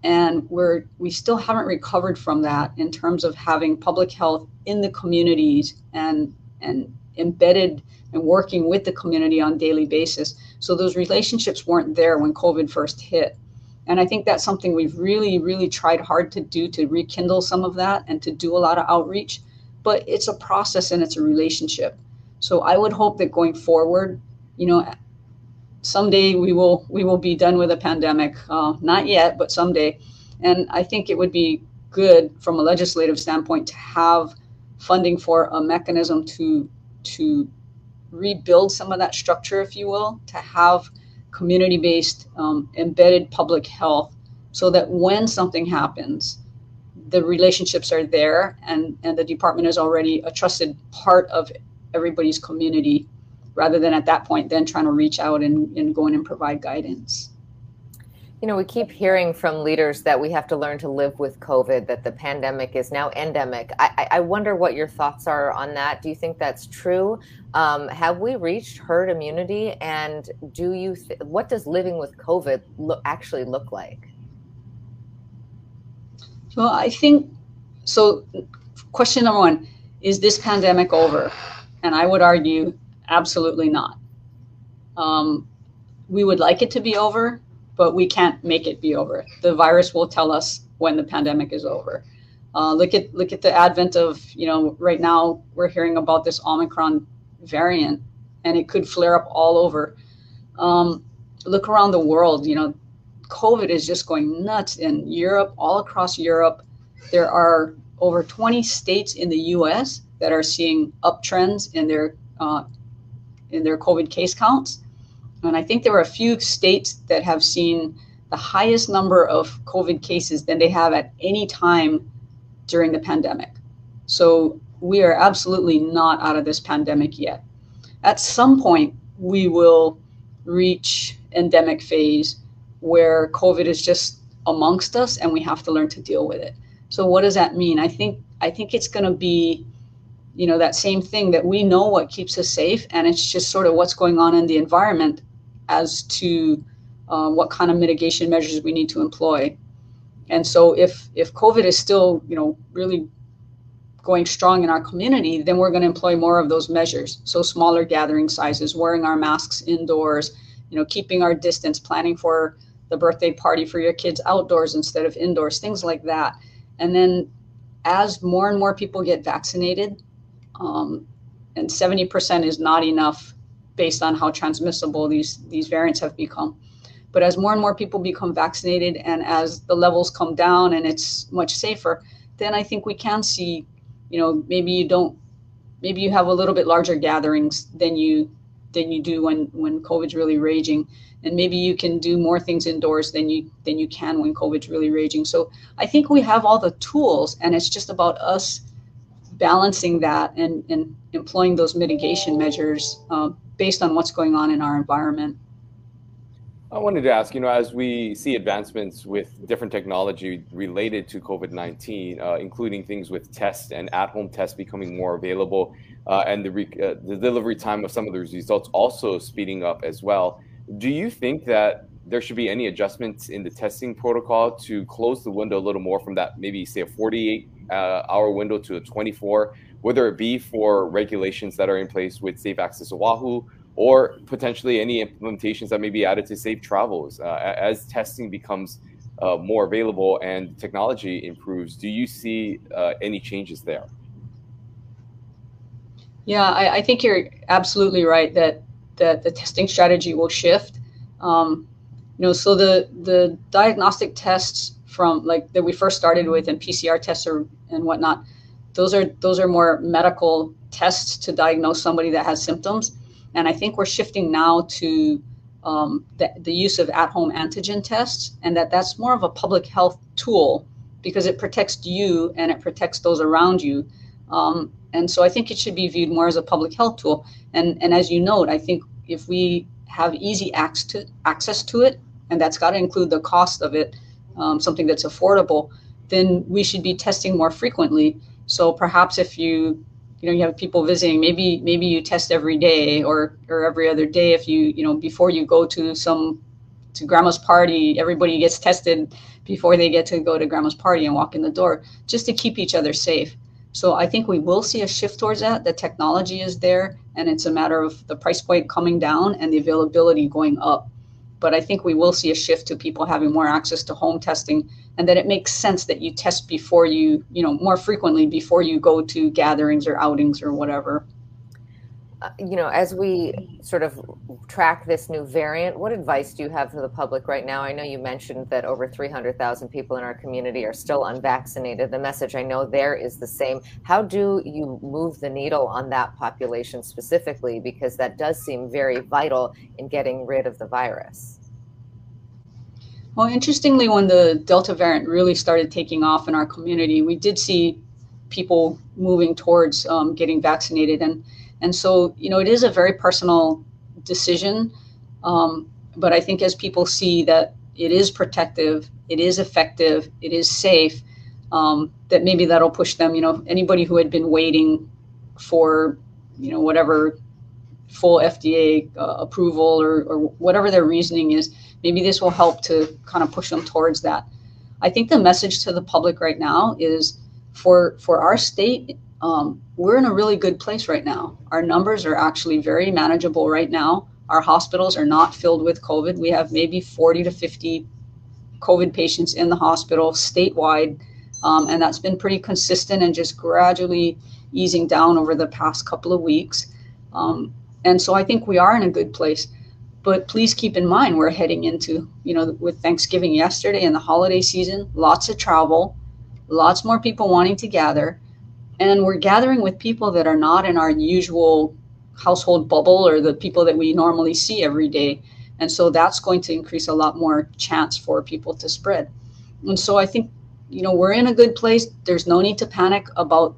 [0.03, 4.81] And we're we still haven't recovered from that in terms of having public health in
[4.81, 10.35] the communities and and embedded and working with the community on daily basis.
[10.59, 13.37] So those relationships weren't there when COVID first hit.
[13.87, 17.63] And I think that's something we've really, really tried hard to do to rekindle some
[17.63, 19.41] of that and to do a lot of outreach.
[19.83, 21.97] But it's a process and it's a relationship.
[22.39, 24.19] So I would hope that going forward,
[24.57, 24.93] you know,
[25.81, 28.35] someday we will we will be done with a pandemic.
[28.49, 29.99] Uh, not yet, but someday.
[30.41, 34.35] And I think it would be good from a legislative standpoint to have
[34.79, 36.69] funding for a mechanism to
[37.03, 37.47] to
[38.11, 40.89] rebuild some of that structure, if you will, to have
[41.33, 44.15] community-based um, embedded public health,
[44.51, 46.39] so that when something happens,
[47.09, 51.51] the relationships are there, and and the department is already a trusted part of
[51.93, 53.07] everybody's community
[53.55, 56.25] rather than at that point then trying to reach out and, and go in and
[56.25, 57.29] provide guidance.
[58.43, 61.39] You know, we keep hearing from leaders that we have to learn to live with
[61.39, 63.71] COVID, that the pandemic is now endemic.
[63.79, 66.01] I, I wonder what your thoughts are on that.
[66.01, 67.21] Do you think that's true?
[67.53, 69.71] Um, have we reached herd immunity?
[69.79, 74.09] And do you, th- what does living with COVID lo- actually look like?
[76.57, 77.31] Well, I think
[77.85, 78.25] so.
[78.91, 79.69] Question number one
[80.01, 81.31] is this pandemic over?
[81.81, 82.77] And I would argue
[83.07, 83.97] Absolutely not.
[84.97, 85.47] Um,
[86.09, 87.39] we would like it to be over,
[87.75, 89.25] but we can't make it be over.
[89.41, 92.03] The virus will tell us when the pandemic is over.
[92.55, 96.23] Uh, look at look at the advent of you know right now we're hearing about
[96.23, 97.05] this Omicron
[97.43, 98.01] variant,
[98.43, 99.95] and it could flare up all over.
[100.59, 101.03] Um,
[101.45, 102.45] look around the world.
[102.45, 102.73] You know,
[103.29, 106.63] COVID is just going nuts in Europe, all across Europe.
[107.11, 110.01] There are over 20 states in the U.S.
[110.19, 112.65] that are seeing uptrends in their uh,
[113.51, 114.82] in their COVID case counts.
[115.43, 117.95] And I think there are a few states that have seen
[118.29, 122.09] the highest number of COVID cases than they have at any time
[122.67, 123.51] during the pandemic.
[124.05, 127.43] So we are absolutely not out of this pandemic yet.
[128.03, 129.97] At some point, we will
[130.45, 132.37] reach endemic phase
[132.79, 136.55] where COVID is just amongst us and we have to learn to deal with it.
[136.89, 137.79] So what does that mean?
[137.79, 139.65] I think I think it's going to be
[140.35, 143.49] you know that same thing that we know what keeps us safe and it's just
[143.49, 145.21] sort of what's going on in the environment
[145.69, 146.63] as to
[147.09, 149.55] uh, what kind of mitigation measures we need to employ.
[150.29, 153.07] And so if if covid is still you know really
[154.01, 157.21] going strong in our community then we're going to employ more of those measures.
[157.23, 160.31] So smaller gathering sizes wearing our masks indoors
[160.69, 162.57] you know keeping our distance planning for
[162.89, 166.35] the birthday party for your kids outdoors instead of indoors things like that.
[166.79, 167.31] And then
[167.85, 170.01] as more and more people get vaccinated
[170.59, 171.07] um,
[171.55, 173.33] and 70% is not enough
[173.75, 176.57] based on how transmissible these these variants have become.
[177.11, 180.85] But as more and more people become vaccinated and as the levels come down and
[180.85, 182.03] it's much safer,
[182.37, 183.65] then I think we can see,
[184.09, 185.17] you know, maybe you don't
[185.81, 188.29] maybe you have a little bit larger gatherings than you
[188.71, 190.87] than you do when when COVID's really raging.
[191.25, 194.69] And maybe you can do more things indoors than you than you can when COVID's
[194.69, 195.23] really raging.
[195.23, 198.61] So I think we have all the tools and it's just about us
[199.37, 204.61] balancing that and, and employing those mitigation measures uh, based on what's going on in
[204.61, 205.37] our environment.
[206.71, 211.19] I wanted to ask, you know, as we see advancements with different technology related to
[211.19, 215.75] COVID 19, uh, including things with tests and at home tests becoming more available,
[216.07, 219.63] uh, and the, re- uh, the delivery time of some of those results also speeding
[219.63, 220.41] up as well,
[220.79, 225.23] do you think that there should be any adjustments in the testing protocol to close
[225.23, 228.75] the window a little more from that maybe, say, a 48 uh, hour window to
[228.77, 233.43] a 24, whether it be for regulations that are in place with Safe Access Oahu
[233.75, 237.19] or potentially any implementations that may be added to Safe Travels.
[237.19, 238.79] Uh, as testing becomes
[239.21, 243.85] uh, more available and technology improves, do you see uh, any changes there?
[246.25, 248.61] Yeah, I, I, think you're absolutely right that
[248.95, 250.79] that the testing strategy will shift.
[251.19, 251.67] Um,
[252.17, 256.59] you know, so the the diagnostic tests from like that we first started with and
[256.59, 258.23] PCR tests or and whatnot.
[258.73, 262.97] Those are those are more medical tests to diagnose somebody that has symptoms,
[263.33, 265.21] and I think we're shifting now to
[265.63, 269.65] um, the, the use of at-home antigen tests, and that that's more of a public
[269.65, 270.67] health tool
[271.01, 273.85] because it protects you and it protects those around you.
[274.29, 277.25] Um, and so I think it should be viewed more as a public health tool.
[277.53, 281.81] And and as you note, I think if we have easy access to access to
[281.81, 283.95] it, and that's got to include the cost of it,
[284.37, 285.69] um, something that's affordable,
[286.09, 288.17] then we should be testing more frequently.
[288.45, 289.83] So perhaps if you
[290.19, 293.89] you know you have people visiting, maybe maybe you test every day or or every
[293.89, 294.33] other day.
[294.33, 296.41] If you you know before you go to some
[296.93, 299.15] to grandma's party, everybody gets tested
[299.45, 302.33] before they get to go to grandma's party and walk in the door, just to
[302.33, 303.35] keep each other safe.
[303.73, 305.63] So I think we will see a shift towards that.
[305.63, 309.51] The technology is there, and it's a matter of the price point coming down and
[309.51, 310.87] the availability going up
[311.43, 314.17] but I think we will see a shift to people having more access to home
[314.17, 318.25] testing and that it makes sense that you test before you, you know, more frequently
[318.25, 321.05] before you go to gatherings or outings or whatever.
[322.23, 323.99] Uh, you know, as we sort of
[324.47, 327.61] track this new variant, what advice do you have for the public right now?
[327.61, 331.91] I know you mentioned that over 300,000 people in our community are still unvaccinated.
[331.91, 333.59] The message I know there is the same.
[333.83, 337.59] How do you move the needle on that population specifically?
[337.59, 341.41] Because that does seem very vital in getting rid of the virus.
[343.15, 347.37] Well, interestingly, when the Delta variant really started taking off in our community, we did
[347.37, 347.77] see
[348.29, 351.01] people moving towards um, getting vaccinated.
[351.01, 351.21] And
[351.63, 353.63] and so, you know, it is a very personal
[354.03, 354.71] decision.
[355.23, 360.33] Um, but I think as people see that it is protective, it is effective, it
[360.33, 361.01] is safe,
[361.53, 363.15] um, that maybe that'll push them.
[363.15, 364.91] You know, anybody who had been waiting
[365.39, 365.97] for,
[366.37, 367.17] you know, whatever
[367.87, 372.99] full FDA uh, approval or, or whatever their reasoning is, maybe this will help to
[373.05, 374.25] kind of push them towards that.
[374.81, 377.17] I think the message to the public right now is
[377.53, 381.37] for for our state um, we're in a really good place right now.
[381.49, 384.09] Our numbers are actually very manageable right now.
[384.27, 386.17] Our hospitals are not filled with COVID.
[386.17, 387.87] We have maybe 40 to 50
[388.59, 390.99] COVID patients in the hospital statewide,
[391.41, 394.17] um, and that's been pretty consistent and just gradually
[394.51, 396.67] easing down over the past couple of weeks.
[397.13, 397.53] Um,
[397.85, 399.47] and so I think we are in a good place.
[400.03, 403.99] But please keep in mind we're heading into, you know, with Thanksgiving yesterday and the
[403.99, 405.95] holiday season, lots of travel,
[406.49, 408.19] lots more people wanting to gather
[408.89, 411.75] and we're gathering with people that are not in our usual
[412.17, 415.21] household bubble or the people that we normally see every day.
[415.59, 419.09] And so that's going to increase a lot more chance for people to spread.
[419.65, 420.29] And so i think
[420.69, 421.87] you know we're in a good place.
[422.03, 423.55] There's no need to panic about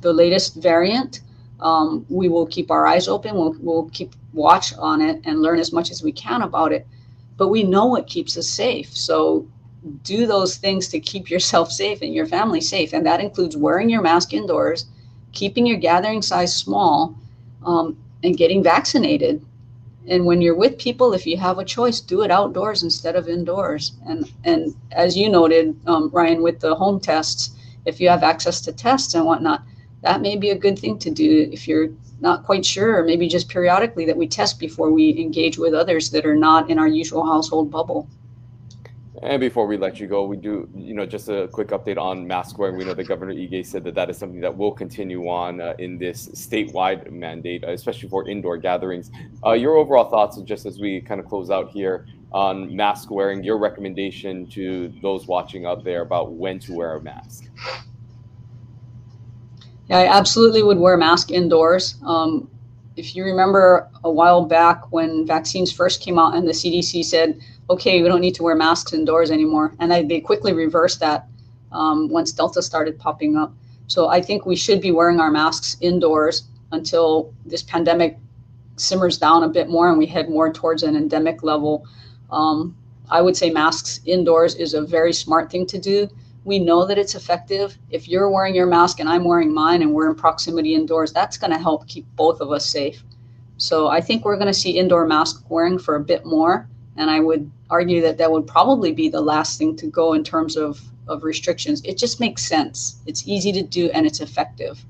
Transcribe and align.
the 0.00 0.12
latest 0.12 0.54
variant. 0.56 1.20
Um, 1.60 2.06
we 2.08 2.28
will 2.28 2.46
keep 2.46 2.70
our 2.70 2.86
eyes 2.86 3.08
open. 3.08 3.34
We'll, 3.34 3.56
we'll 3.60 3.90
keep 3.90 4.14
watch 4.32 4.72
on 4.78 5.00
it 5.00 5.20
and 5.24 5.42
learn 5.42 5.58
as 5.58 5.72
much 5.72 5.90
as 5.90 6.02
we 6.02 6.12
can 6.12 6.42
about 6.42 6.72
it. 6.72 6.86
But 7.36 7.48
we 7.48 7.64
know 7.64 7.86
what 7.86 8.06
keeps 8.06 8.36
us 8.36 8.46
safe. 8.46 8.96
So 8.96 9.46
do 10.02 10.26
those 10.26 10.56
things 10.56 10.88
to 10.88 11.00
keep 11.00 11.30
yourself 11.30 11.70
safe 11.70 12.02
and 12.02 12.14
your 12.14 12.26
family 12.26 12.60
safe. 12.60 12.92
And 12.92 13.06
that 13.06 13.20
includes 13.20 13.56
wearing 13.56 13.88
your 13.88 14.02
mask 14.02 14.32
indoors, 14.32 14.86
keeping 15.32 15.66
your 15.66 15.78
gathering 15.78 16.22
size 16.22 16.54
small, 16.54 17.14
um, 17.64 17.96
and 18.22 18.36
getting 18.36 18.62
vaccinated. 18.62 19.44
And 20.08 20.24
when 20.24 20.40
you're 20.40 20.56
with 20.56 20.78
people, 20.78 21.12
if 21.12 21.26
you 21.26 21.36
have 21.36 21.58
a 21.58 21.64
choice, 21.64 22.00
do 22.00 22.22
it 22.22 22.30
outdoors 22.30 22.82
instead 22.82 23.14
of 23.14 23.28
indoors. 23.28 23.92
And 24.06 24.30
and 24.44 24.74
as 24.92 25.16
you 25.16 25.28
noted, 25.28 25.76
um, 25.86 26.08
Ryan, 26.12 26.42
with 26.42 26.60
the 26.60 26.74
home 26.74 26.98
tests, 26.98 27.50
if 27.84 28.00
you 28.00 28.08
have 28.08 28.22
access 28.22 28.60
to 28.62 28.72
tests 28.72 29.14
and 29.14 29.26
whatnot, 29.26 29.62
that 30.02 30.22
may 30.22 30.36
be 30.36 30.50
a 30.50 30.58
good 30.58 30.78
thing 30.78 30.98
to 31.00 31.10
do 31.10 31.48
if 31.52 31.68
you're 31.68 31.90
not 32.20 32.44
quite 32.44 32.64
sure, 32.64 32.98
or 32.98 33.04
maybe 33.04 33.28
just 33.28 33.48
periodically 33.48 34.06
that 34.06 34.16
we 34.16 34.26
test 34.26 34.58
before 34.58 34.90
we 34.90 35.18
engage 35.18 35.58
with 35.58 35.74
others 35.74 36.10
that 36.10 36.26
are 36.26 36.36
not 36.36 36.70
in 36.70 36.78
our 36.78 36.88
usual 36.88 37.24
household 37.24 37.70
bubble. 37.70 38.08
And 39.22 39.40
before 39.40 39.66
we 39.66 39.76
let 39.76 39.98
you 39.98 40.06
go, 40.06 40.24
we 40.24 40.36
do, 40.36 40.68
you 40.76 40.94
know, 40.94 41.04
just 41.04 41.28
a 41.28 41.48
quick 41.48 41.68
update 41.68 41.98
on 41.98 42.26
mask 42.26 42.58
wearing. 42.58 42.76
We 42.76 42.84
know 42.84 42.94
that 42.94 43.08
Governor 43.08 43.34
Ige 43.34 43.66
said 43.66 43.82
that 43.84 43.94
that 43.94 44.10
is 44.10 44.18
something 44.18 44.40
that 44.40 44.56
will 44.56 44.72
continue 44.72 45.28
on 45.28 45.60
uh, 45.60 45.74
in 45.78 45.98
this 45.98 46.28
statewide 46.28 47.10
mandate, 47.10 47.64
especially 47.64 48.08
for 48.08 48.28
indoor 48.28 48.58
gatherings. 48.58 49.10
Uh, 49.44 49.52
your 49.52 49.76
overall 49.76 50.08
thoughts, 50.08 50.40
just 50.42 50.66
as 50.66 50.78
we 50.78 51.00
kind 51.00 51.20
of 51.20 51.26
close 51.26 51.50
out 51.50 51.70
here 51.70 52.06
on 52.32 52.74
mask 52.76 53.10
wearing, 53.10 53.42
your 53.42 53.58
recommendation 53.58 54.46
to 54.50 54.92
those 55.02 55.26
watching 55.26 55.66
out 55.66 55.82
there 55.82 56.02
about 56.02 56.32
when 56.32 56.60
to 56.60 56.74
wear 56.74 56.94
a 56.94 57.02
mask. 57.02 57.44
Yeah, 59.88 59.98
I 59.98 60.16
absolutely 60.16 60.62
would 60.62 60.78
wear 60.78 60.94
a 60.94 60.98
mask 60.98 61.30
indoors. 61.30 61.96
Um, 62.04 62.50
if 62.98 63.14
you 63.14 63.24
remember 63.24 63.88
a 64.02 64.10
while 64.10 64.44
back 64.44 64.90
when 64.90 65.24
vaccines 65.24 65.72
first 65.72 66.02
came 66.02 66.18
out 66.18 66.34
and 66.34 66.46
the 66.46 66.52
CDC 66.52 67.04
said, 67.04 67.40
okay, 67.70 68.02
we 68.02 68.08
don't 68.08 68.20
need 68.20 68.34
to 68.34 68.42
wear 68.42 68.56
masks 68.56 68.92
indoors 68.92 69.30
anymore. 69.30 69.72
And 69.78 69.92
I, 69.92 70.02
they 70.02 70.20
quickly 70.20 70.52
reversed 70.52 70.98
that 71.00 71.28
um, 71.70 72.08
once 72.08 72.32
Delta 72.32 72.60
started 72.60 72.98
popping 72.98 73.36
up. 73.36 73.54
So 73.86 74.08
I 74.08 74.20
think 74.20 74.46
we 74.46 74.56
should 74.56 74.80
be 74.80 74.90
wearing 74.90 75.20
our 75.20 75.30
masks 75.30 75.76
indoors 75.80 76.48
until 76.72 77.32
this 77.46 77.62
pandemic 77.62 78.18
simmers 78.76 79.16
down 79.16 79.44
a 79.44 79.48
bit 79.48 79.68
more 79.68 79.88
and 79.88 79.98
we 79.98 80.06
head 80.06 80.28
more 80.28 80.52
towards 80.52 80.82
an 80.82 80.96
endemic 80.96 81.42
level. 81.42 81.86
Um, 82.30 82.76
I 83.10 83.22
would 83.22 83.36
say 83.36 83.50
masks 83.50 84.00
indoors 84.06 84.54
is 84.56 84.74
a 84.74 84.82
very 84.82 85.12
smart 85.12 85.50
thing 85.50 85.66
to 85.66 85.78
do. 85.78 86.08
We 86.48 86.58
know 86.58 86.86
that 86.86 86.96
it's 86.96 87.14
effective. 87.14 87.76
If 87.90 88.08
you're 88.08 88.30
wearing 88.30 88.54
your 88.54 88.64
mask 88.64 89.00
and 89.00 89.08
I'm 89.08 89.24
wearing 89.24 89.52
mine 89.52 89.82
and 89.82 89.92
we're 89.92 90.08
in 90.08 90.14
proximity 90.14 90.74
indoors, 90.74 91.12
that's 91.12 91.36
going 91.36 91.50
to 91.50 91.58
help 91.58 91.86
keep 91.86 92.06
both 92.16 92.40
of 92.40 92.50
us 92.50 92.64
safe. 92.64 93.04
So 93.58 93.88
I 93.88 94.00
think 94.00 94.24
we're 94.24 94.36
going 94.36 94.46
to 94.46 94.54
see 94.54 94.78
indoor 94.78 95.06
mask 95.06 95.44
wearing 95.50 95.78
for 95.78 95.96
a 95.96 96.00
bit 96.00 96.24
more. 96.24 96.66
And 96.96 97.10
I 97.10 97.20
would 97.20 97.50
argue 97.68 98.00
that 98.00 98.16
that 98.16 98.32
would 98.32 98.46
probably 98.46 98.92
be 98.92 99.10
the 99.10 99.20
last 99.20 99.58
thing 99.58 99.76
to 99.76 99.88
go 99.88 100.14
in 100.14 100.24
terms 100.24 100.56
of, 100.56 100.80
of 101.06 101.22
restrictions. 101.22 101.82
It 101.84 101.98
just 101.98 102.18
makes 102.18 102.46
sense. 102.46 103.02
It's 103.04 103.28
easy 103.28 103.52
to 103.52 103.62
do 103.62 103.90
and 103.90 104.06
it's 104.06 104.22
effective. 104.22 104.82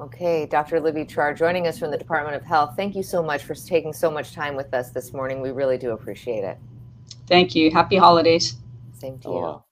Okay, 0.00 0.46
Dr. 0.46 0.78
Libby 0.78 1.06
Char 1.06 1.34
joining 1.34 1.66
us 1.66 1.76
from 1.76 1.90
the 1.90 1.98
Department 1.98 2.36
of 2.36 2.44
Health. 2.44 2.74
Thank 2.76 2.94
you 2.94 3.02
so 3.02 3.20
much 3.20 3.42
for 3.42 3.56
taking 3.56 3.92
so 3.92 4.12
much 4.12 4.32
time 4.32 4.54
with 4.54 4.72
us 4.74 4.90
this 4.90 5.12
morning. 5.12 5.40
We 5.40 5.50
really 5.50 5.76
do 5.76 5.90
appreciate 5.90 6.44
it. 6.44 6.56
Thank 7.26 7.56
you. 7.56 7.72
Happy 7.72 7.96
holidays. 7.96 8.58
Same 8.92 9.18
to 9.18 9.28
you. 9.28 9.62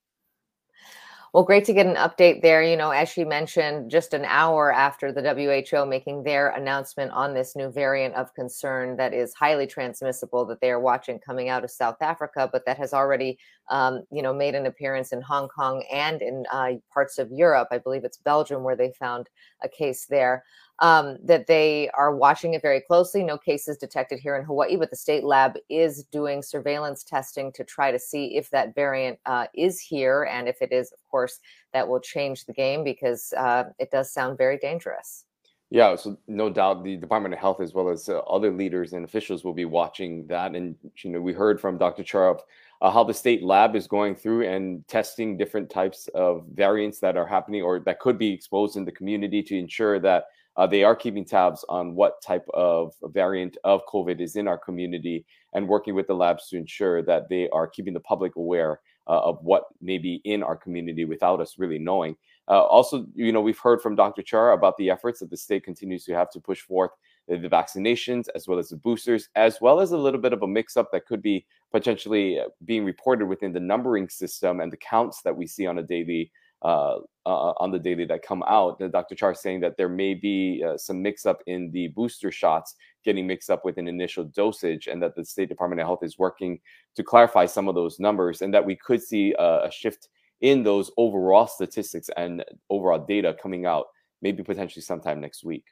Well, 1.39 1.45
great 1.45 1.67
to 1.67 1.73
get 1.73 1.87
an 1.87 1.95
update 1.95 2.43
there. 2.43 2.65
You 2.65 2.77
know, 2.77 2.91
as 2.91 3.09
she 3.09 3.23
mentioned, 3.25 3.93
just 3.93 4.13
an 4.13 4.25
hour 4.25 4.73
after 4.73 5.13
the 5.13 5.23
WHO 5.23 5.87
making 5.87 6.25
their 6.25 6.49
announcement 6.49 7.13
on 7.13 7.33
this 7.33 7.55
new 7.55 7.71
variant 7.71 8.17
of 8.17 8.35
concern 8.35 8.97
that 8.97 9.15
is 9.15 9.35
highly 9.35 9.69
transmissible 9.69 10.45
that 10.47 10.61
they 10.61 10.73
are 10.73 10.81
watching 10.81 11.21
coming 11.21 11.49
out 11.49 11.63
of 11.63 11.71
South 11.71 11.99
Africa, 12.01 12.51
but 12.51 12.65
that 12.67 12.77
has 12.79 12.93
already, 12.93 13.39
um, 13.71 14.03
you 14.11 14.21
know, 14.21 14.35
made 14.35 14.57
an 14.57 14.67
appearance 14.67 15.13
in 15.13 15.23
Hong 15.23 15.47
Kong 15.47 15.85
and 15.93 16.23
in 16.23 16.45
uh, 16.53 16.71
parts 16.93 17.19
of 17.19 17.31
Europe. 17.31 17.69
I 17.71 17.79
believe 17.79 18.03
it's 18.03 18.19
Belgium 18.19 18.65
where 18.65 18.75
they 18.75 18.91
found 18.99 19.29
a 19.63 19.69
case 19.69 20.07
there 20.07 20.43
um, 20.81 21.19
that 21.23 21.47
they 21.47 21.91
are 21.91 22.15
watching 22.15 22.55
it 22.55 22.63
very 22.63 22.81
closely. 22.81 23.23
No 23.23 23.37
cases 23.37 23.77
detected 23.77 24.21
here 24.21 24.37
in 24.37 24.45
Hawaii, 24.45 24.77
but 24.77 24.91
the 24.91 24.97
state 24.97 25.25
lab 25.25 25.57
is 25.69 26.05
doing 26.05 26.43
surveillance 26.43 27.03
testing 27.03 27.53
to 27.53 27.65
try 27.65 27.91
to 27.91 27.99
see 27.99 28.37
if 28.37 28.51
that 28.51 28.75
variant 28.75 29.19
uh, 29.27 29.47
is 29.55 29.81
here. 29.81 30.29
And 30.31 30.49
if 30.49 30.63
it 30.63 30.73
is, 30.73 30.93
of 30.93 30.99
course, 31.11 31.41
that 31.73 31.89
will 31.89 32.01
change 32.01 32.45
the 32.45 32.53
game 32.53 32.85
because 32.85 33.33
uh, 33.37 33.65
it 33.79 33.91
does 33.91 34.13
sound 34.13 34.39
very 34.39 34.59
dangerous. 34.59 35.25
Yeah, 35.71 35.97
so 35.97 36.17
no 36.27 36.49
doubt 36.49 36.83
the 36.83 36.97
Department 36.97 37.35
of 37.35 37.41
Health, 37.41 37.61
as 37.61 37.75
well 37.75 37.91
as 37.91 38.09
uh, 38.09 38.21
other 38.21 38.51
leaders 38.51 38.95
and 38.95 39.05
officials, 39.05 39.45
will 39.45 39.53
be 39.53 39.67
watching 39.67 40.27
that. 40.29 40.55
And 40.55 40.77
you 41.03 41.11
know, 41.11 41.21
we 41.21 41.35
heard 41.35 41.61
from 41.61 41.77
Dr. 41.77 42.03
Charov 42.03 42.41
uh, 42.81 42.91
how 42.91 43.05
the 43.05 43.13
state 43.13 43.43
lab 43.43 43.77
is 43.77 43.87
going 43.87 44.15
through 44.15 44.49
and 44.49 44.87
testing 44.89 45.37
different 45.37 45.69
types 45.69 46.09
of 46.15 46.47
variants 46.55 47.01
that 47.01 47.19
are 47.19 47.27
happening 47.27 47.63
or 47.63 47.81
that 47.81 48.01
could 48.01 48.17
be 48.17 48.33
exposed 48.33 48.77
in 48.77 48.87
the 48.87 48.93
community 48.93 49.43
to 49.43 49.59
ensure 49.59 49.99
that 49.99 50.25
uh, 50.59 50.67
they 50.67 50.83
are 50.83 50.97
keeping 50.97 51.25
tabs 51.25 51.65
on 51.69 51.95
what 51.95 52.21
type 52.21 52.45
of 52.53 52.93
variant 53.05 53.57
of 53.63 53.87
COVID 53.87 54.21
is 54.21 54.35
in 54.35 54.49
our 54.49 54.59
community 54.59 55.25
and 55.55 55.69
working 55.69 55.95
with 55.95 56.09
the 56.09 56.15
labs 56.15 56.49
to 56.49 56.57
ensure 56.57 57.01
that 57.05 57.29
they 57.29 57.49
are 57.51 57.69
keeping 57.69 57.95
the 57.95 58.01
public 58.01 58.35
aware 58.35 58.81
uh, 59.07 59.21
of 59.21 59.39
what 59.43 59.65
may 59.81 59.99
be 59.99 60.21
in 60.25 60.43
our 60.43 60.57
community 60.57 61.05
without 61.05 61.41
us 61.41 61.59
really 61.59 61.79
knowing. 61.79 62.17
Uh, 62.49 62.63
also, 62.63 63.07
you 63.15 63.31
know, 63.31 63.41
we've 63.41 63.59
heard 63.59 63.81
from 63.81 63.95
Dr. 63.95 64.23
Char 64.23 64.53
about 64.53 64.77
the 64.79 64.91
efforts 64.91 65.21
that 65.21 65.31
the 65.31 65.37
state 65.37 65.63
continues 65.63 66.05
to 66.05 66.15
have 66.15 66.31
to 66.31 66.41
push 66.41 66.61
forth 66.61 66.91
the, 67.29 67.37
vaccinations 67.37 68.25
as 68.35 68.49
well 68.49 68.59
as 68.59 68.71
the 68.71 68.77
boosters, 68.77 69.29
as 69.37 69.61
well 69.61 69.81
as 69.81 69.93
a 69.93 69.99
little 69.99 70.21
bit 70.21 70.33
of 70.33 70.43
a 70.43 70.47
mix 70.47 70.77
up 70.77 70.91
that 70.91 71.07
could 71.07 71.23
be 71.23 71.47
potentially 71.71 72.41
uh, 72.41 72.45
being 72.65 72.85
reported 72.85 73.27
within 73.27 73.53
the 73.53 73.61
numbering 73.61 74.09
system 74.09 74.61
and 74.61 74.73
the 74.73 74.79
counts 74.79 75.23
that 75.23 75.37
we 75.37 75.47
see 75.47 75.67
on 75.67 75.79
a 75.79 75.83
daily 75.83 76.33
uh, 76.63 76.99
uh, 77.27 77.53
on 77.59 77.71
the 77.71 77.79
daily 77.79 78.05
that 78.07 78.23
come 78.23 78.43
out. 78.49 78.79
Dr. 78.93 79.15
Char 79.15 79.35
saying 79.35 79.61
that 79.61 79.77
there 79.77 79.89
may 79.89 80.15
be 80.15 80.65
uh, 80.67 80.77
some 80.77 81.03
mix 81.03 81.27
up 81.27 81.43
in 81.47 81.71
the 81.71 81.89
booster 81.89 82.33
shots 82.33 82.75
getting 83.05 83.27
mixed 83.27 83.51
up 83.51 83.65
with 83.65 83.79
an 83.79 83.87
initial 83.87 84.25
dosage, 84.25 84.87
and 84.87 85.03
that 85.03 85.15
the 85.15 85.25
State 85.25 85.49
Department 85.49 85.81
of 85.81 85.87
Health 85.87 86.03
is 86.03 86.19
working 86.19 86.59
to 86.97 87.03
clarify 87.03 87.47
some 87.47 87.69
of 87.69 87.75
those 87.75 88.01
numbers, 88.01 88.43
and 88.43 88.53
that 88.53 88.65
we 88.65 88.77
could 88.77 89.03
see 89.03 89.35
a 89.39 89.71
shift 89.71 90.09
in 90.41 90.63
those 90.63 90.91
overall 90.97 91.47
statistics 91.47 92.11
and 92.17 92.45
overall 92.71 93.05
data 93.05 93.37
coming 93.41 93.67
out 93.67 93.87
maybe 94.23 94.43
potentially 94.43 94.83
sometime 94.83 95.21
next 95.21 95.45
week. 95.45 95.65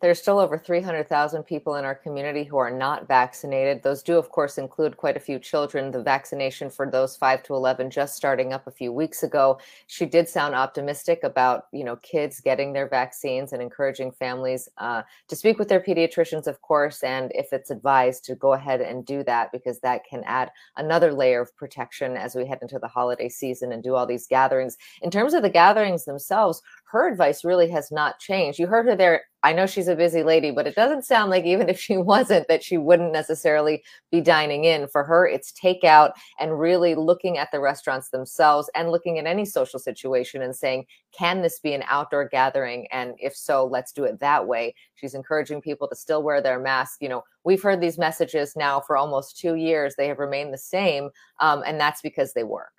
There's 0.00 0.18
still 0.18 0.38
over 0.38 0.56
300,000 0.56 1.42
people 1.42 1.74
in 1.74 1.84
our 1.84 1.94
community 1.94 2.42
who 2.42 2.56
are 2.56 2.70
not 2.70 3.06
vaccinated. 3.06 3.82
Those 3.82 4.02
do, 4.02 4.16
of 4.16 4.30
course, 4.30 4.56
include 4.56 4.96
quite 4.96 5.18
a 5.18 5.20
few 5.20 5.38
children. 5.38 5.90
The 5.90 6.02
vaccination 6.02 6.70
for 6.70 6.90
those 6.90 7.16
5 7.18 7.42
to 7.42 7.54
11 7.54 7.90
just 7.90 8.16
starting 8.16 8.54
up 8.54 8.66
a 8.66 8.70
few 8.70 8.94
weeks 8.94 9.22
ago. 9.22 9.58
She 9.88 10.06
did 10.06 10.26
sound 10.26 10.54
optimistic 10.54 11.22
about, 11.22 11.66
you 11.70 11.84
know, 11.84 11.96
kids 11.96 12.40
getting 12.40 12.72
their 12.72 12.88
vaccines 12.88 13.52
and 13.52 13.60
encouraging 13.60 14.10
families 14.12 14.70
uh, 14.78 15.02
to 15.28 15.36
speak 15.36 15.58
with 15.58 15.68
their 15.68 15.80
pediatricians, 15.80 16.46
of 16.46 16.62
course, 16.62 17.02
and 17.02 17.30
if 17.34 17.52
it's 17.52 17.70
advised 17.70 18.24
to 18.24 18.34
go 18.34 18.54
ahead 18.54 18.80
and 18.80 19.04
do 19.04 19.22
that 19.24 19.52
because 19.52 19.80
that 19.80 20.04
can 20.08 20.22
add 20.24 20.50
another 20.78 21.12
layer 21.12 21.42
of 21.42 21.54
protection 21.56 22.16
as 22.16 22.34
we 22.34 22.46
head 22.46 22.60
into 22.62 22.78
the 22.78 22.88
holiday 22.88 23.28
season 23.28 23.70
and 23.70 23.82
do 23.82 23.94
all 23.94 24.06
these 24.06 24.26
gatherings. 24.26 24.78
In 25.02 25.10
terms 25.10 25.34
of 25.34 25.42
the 25.42 25.50
gatherings 25.50 26.06
themselves, 26.06 26.62
her 26.90 27.08
advice 27.08 27.44
really 27.44 27.70
has 27.70 27.92
not 27.92 28.18
changed. 28.18 28.58
You 28.58 28.66
heard 28.66 28.86
her 28.86 28.96
there. 28.96 29.22
I 29.42 29.52
know 29.52 29.66
she's 29.66 29.88
a 29.88 29.94
busy 29.94 30.22
lady, 30.22 30.50
but 30.50 30.66
it 30.66 30.74
doesn't 30.74 31.04
sound 31.04 31.30
like 31.30 31.44
even 31.44 31.68
if 31.70 31.78
she 31.78 31.96
wasn't, 31.96 32.48
that 32.48 32.64
she 32.64 32.78
wouldn't 32.78 33.12
necessarily 33.12 33.82
be 34.10 34.20
dining 34.20 34.64
in. 34.64 34.88
For 34.88 35.04
her, 35.04 35.26
it's 35.26 35.52
takeout 35.52 36.12
and 36.40 36.58
really 36.58 36.94
looking 36.96 37.38
at 37.38 37.50
the 37.52 37.60
restaurants 37.60 38.10
themselves 38.10 38.68
and 38.74 38.90
looking 38.90 39.18
at 39.18 39.26
any 39.26 39.44
social 39.44 39.78
situation 39.78 40.42
and 40.42 40.54
saying, 40.54 40.84
can 41.16 41.42
this 41.42 41.60
be 41.60 41.74
an 41.74 41.84
outdoor 41.88 42.28
gathering? 42.28 42.86
And 42.90 43.14
if 43.18 43.36
so, 43.36 43.64
let's 43.66 43.92
do 43.92 44.04
it 44.04 44.18
that 44.20 44.46
way. 44.46 44.74
She's 44.96 45.14
encouraging 45.14 45.60
people 45.60 45.88
to 45.88 45.96
still 45.96 46.22
wear 46.22 46.42
their 46.42 46.58
mask. 46.58 46.98
You 47.00 47.08
know, 47.08 47.22
we've 47.44 47.62
heard 47.62 47.80
these 47.80 47.98
messages 47.98 48.54
now 48.56 48.80
for 48.80 48.96
almost 48.96 49.38
two 49.38 49.54
years. 49.54 49.94
They 49.96 50.08
have 50.08 50.18
remained 50.18 50.52
the 50.52 50.58
same. 50.58 51.10
Um, 51.38 51.62
and 51.64 51.80
that's 51.80 52.02
because 52.02 52.32
they 52.32 52.44
work. 52.44 52.70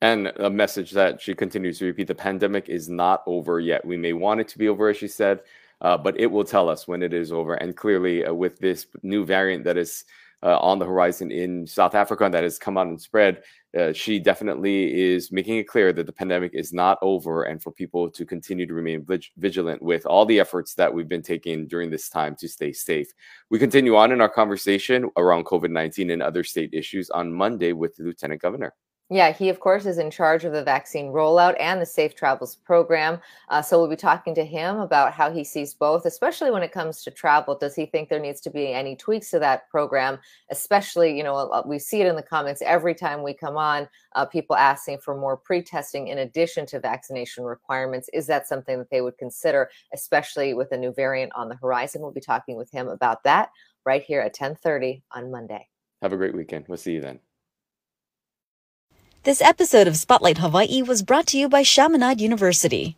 And 0.00 0.28
a 0.36 0.48
message 0.48 0.92
that 0.92 1.20
she 1.20 1.34
continues 1.34 1.78
to 1.78 1.86
repeat 1.86 2.06
the 2.06 2.14
pandemic 2.14 2.68
is 2.68 2.88
not 2.88 3.22
over 3.26 3.58
yet. 3.58 3.84
We 3.84 3.96
may 3.96 4.12
want 4.12 4.40
it 4.40 4.48
to 4.48 4.58
be 4.58 4.68
over, 4.68 4.88
as 4.88 4.96
she 4.96 5.08
said, 5.08 5.40
uh, 5.80 5.98
but 5.98 6.18
it 6.20 6.26
will 6.26 6.44
tell 6.44 6.68
us 6.68 6.86
when 6.86 7.02
it 7.02 7.12
is 7.12 7.32
over. 7.32 7.54
And 7.54 7.76
clearly, 7.76 8.24
uh, 8.24 8.32
with 8.32 8.58
this 8.60 8.86
new 9.02 9.24
variant 9.24 9.64
that 9.64 9.76
is 9.76 10.04
uh, 10.44 10.56
on 10.60 10.78
the 10.78 10.86
horizon 10.86 11.32
in 11.32 11.66
South 11.66 11.96
Africa 11.96 12.24
and 12.24 12.32
that 12.32 12.44
has 12.44 12.60
come 12.60 12.78
out 12.78 12.86
and 12.86 13.00
spread, 13.00 13.42
uh, 13.76 13.92
she 13.92 14.20
definitely 14.20 15.12
is 15.12 15.32
making 15.32 15.56
it 15.56 15.66
clear 15.66 15.92
that 15.92 16.06
the 16.06 16.12
pandemic 16.12 16.52
is 16.54 16.72
not 16.72 16.96
over 17.02 17.42
and 17.42 17.60
for 17.60 17.72
people 17.72 18.08
to 18.08 18.24
continue 18.24 18.66
to 18.66 18.74
remain 18.74 19.04
vigilant 19.36 19.82
with 19.82 20.06
all 20.06 20.24
the 20.24 20.38
efforts 20.38 20.74
that 20.74 20.94
we've 20.94 21.08
been 21.08 21.22
taking 21.22 21.66
during 21.66 21.90
this 21.90 22.08
time 22.08 22.36
to 22.36 22.48
stay 22.48 22.72
safe. 22.72 23.08
We 23.50 23.58
continue 23.58 23.96
on 23.96 24.12
in 24.12 24.20
our 24.20 24.28
conversation 24.28 25.10
around 25.16 25.44
COVID 25.44 25.70
19 25.70 26.10
and 26.10 26.22
other 26.22 26.44
state 26.44 26.70
issues 26.72 27.10
on 27.10 27.32
Monday 27.32 27.72
with 27.72 27.96
the 27.96 28.04
Lieutenant 28.04 28.40
Governor. 28.40 28.74
Yeah, 29.10 29.32
he, 29.32 29.48
of 29.48 29.58
course, 29.58 29.86
is 29.86 29.96
in 29.96 30.10
charge 30.10 30.44
of 30.44 30.52
the 30.52 30.62
vaccine 30.62 31.12
rollout 31.12 31.56
and 31.58 31.80
the 31.80 31.86
Safe 31.86 32.14
Travels 32.14 32.56
program. 32.56 33.18
Uh, 33.48 33.62
so 33.62 33.78
we'll 33.78 33.88
be 33.88 33.96
talking 33.96 34.34
to 34.34 34.44
him 34.44 34.80
about 34.80 35.14
how 35.14 35.30
he 35.30 35.44
sees 35.44 35.72
both, 35.72 36.04
especially 36.04 36.50
when 36.50 36.62
it 36.62 36.72
comes 36.72 37.02
to 37.02 37.10
travel. 37.10 37.56
Does 37.56 37.74
he 37.74 37.86
think 37.86 38.10
there 38.10 38.20
needs 38.20 38.42
to 38.42 38.50
be 38.50 38.70
any 38.70 38.94
tweaks 38.96 39.30
to 39.30 39.38
that 39.38 39.66
program? 39.70 40.18
Especially, 40.50 41.16
you 41.16 41.24
know, 41.24 41.62
we 41.64 41.78
see 41.78 42.02
it 42.02 42.06
in 42.06 42.16
the 42.16 42.22
comments 42.22 42.60
every 42.60 42.94
time 42.94 43.22
we 43.22 43.32
come 43.32 43.56
on, 43.56 43.88
uh, 44.14 44.26
people 44.26 44.56
asking 44.56 44.98
for 44.98 45.16
more 45.16 45.38
pre 45.38 45.62
testing 45.62 46.08
in 46.08 46.18
addition 46.18 46.66
to 46.66 46.78
vaccination 46.78 47.44
requirements. 47.44 48.10
Is 48.12 48.26
that 48.26 48.46
something 48.46 48.76
that 48.76 48.90
they 48.90 49.00
would 49.00 49.16
consider, 49.16 49.70
especially 49.94 50.52
with 50.52 50.70
a 50.72 50.76
new 50.76 50.92
variant 50.92 51.32
on 51.34 51.48
the 51.48 51.56
horizon? 51.56 52.02
We'll 52.02 52.12
be 52.12 52.20
talking 52.20 52.56
with 52.58 52.70
him 52.70 52.88
about 52.88 53.22
that 53.24 53.48
right 53.86 54.02
here 54.02 54.20
at 54.20 54.36
1030 54.38 55.02
on 55.12 55.30
Monday. 55.30 55.66
Have 56.02 56.12
a 56.12 56.18
great 56.18 56.34
weekend. 56.34 56.66
We'll 56.68 56.76
see 56.76 56.92
you 56.92 57.00
then. 57.00 57.20
This 59.28 59.42
episode 59.42 59.86
of 59.86 59.98
Spotlight 59.98 60.38
Hawaii 60.38 60.80
was 60.80 61.02
brought 61.02 61.26
to 61.26 61.38
you 61.38 61.50
by 61.50 61.62
Chaminade 61.62 62.18
University. 62.18 62.96